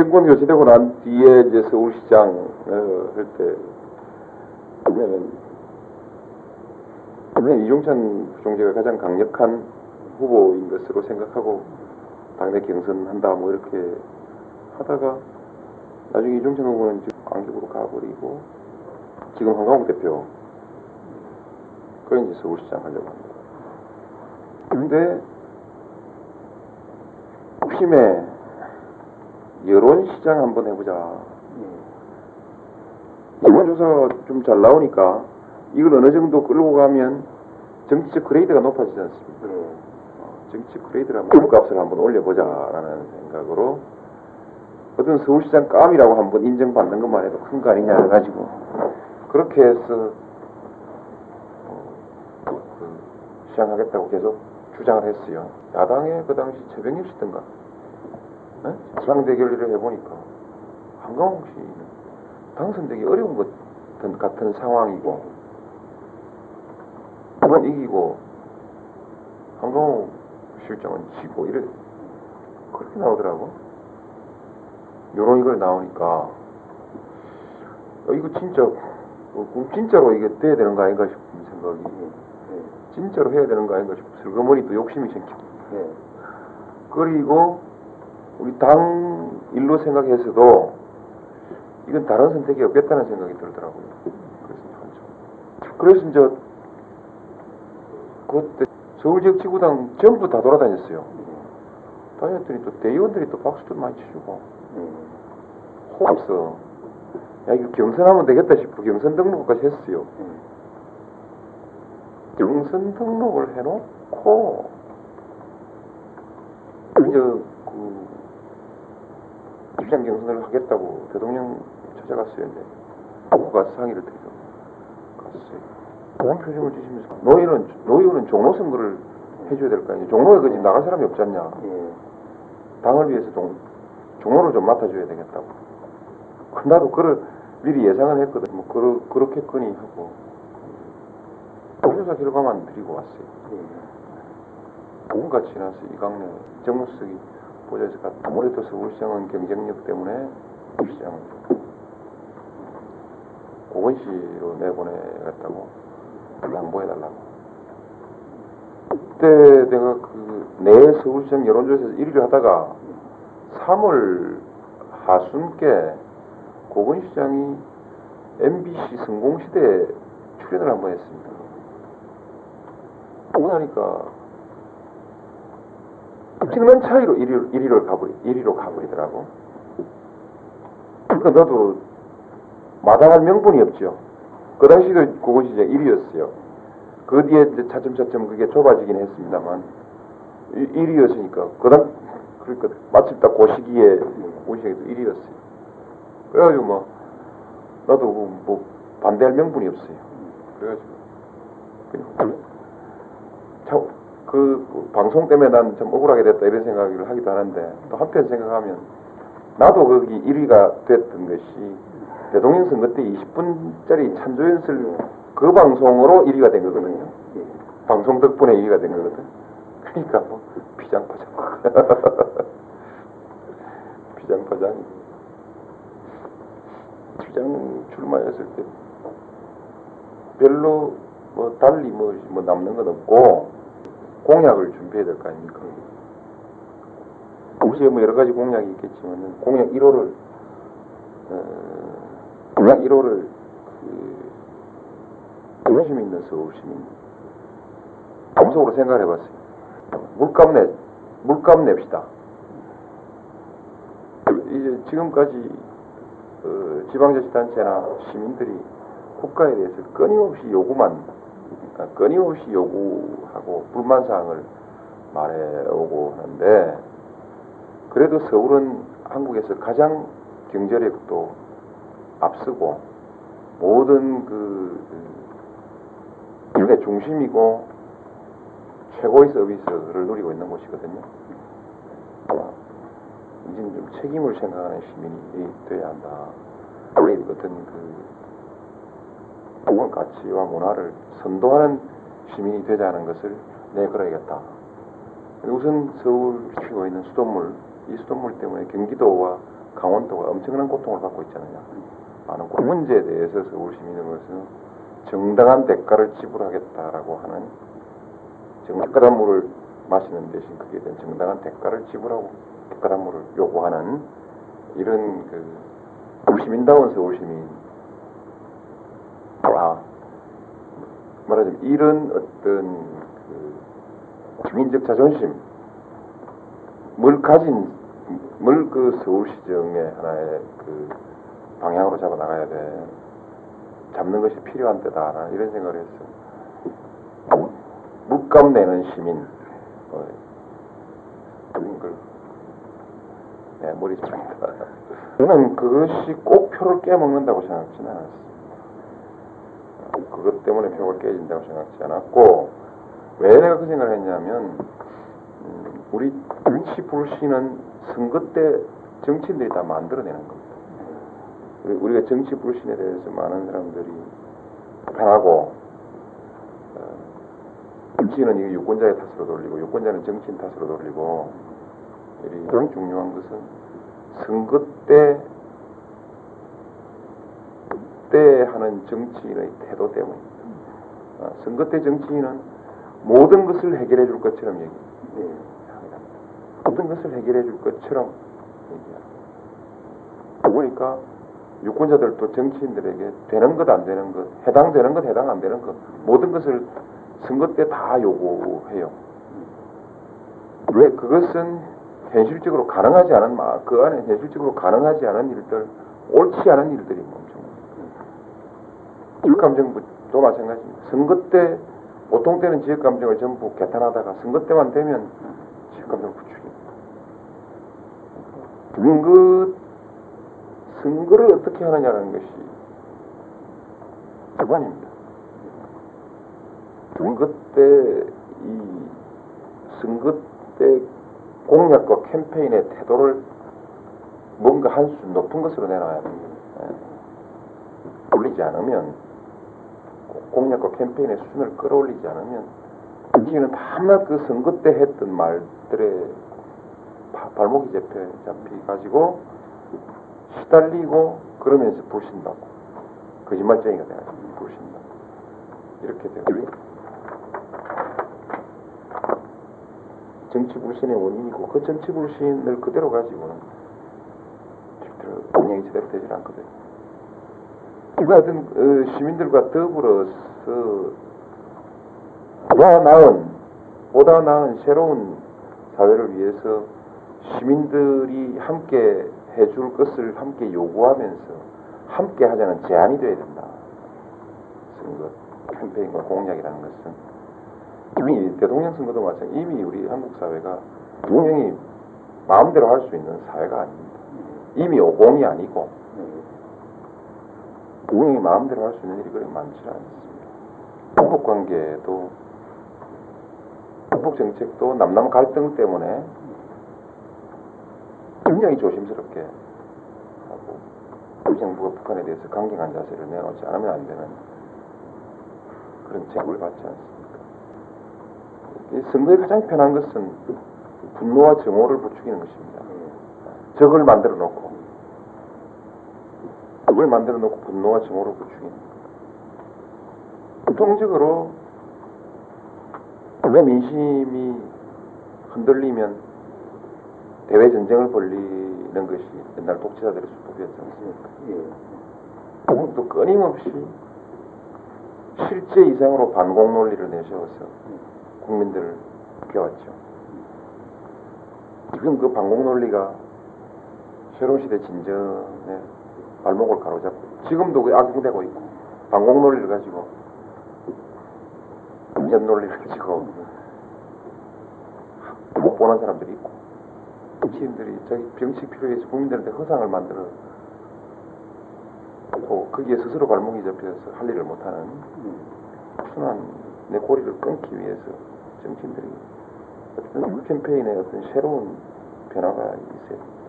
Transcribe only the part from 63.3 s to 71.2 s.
것 같은, 상황이고 한번 이기고 한강홍 실장은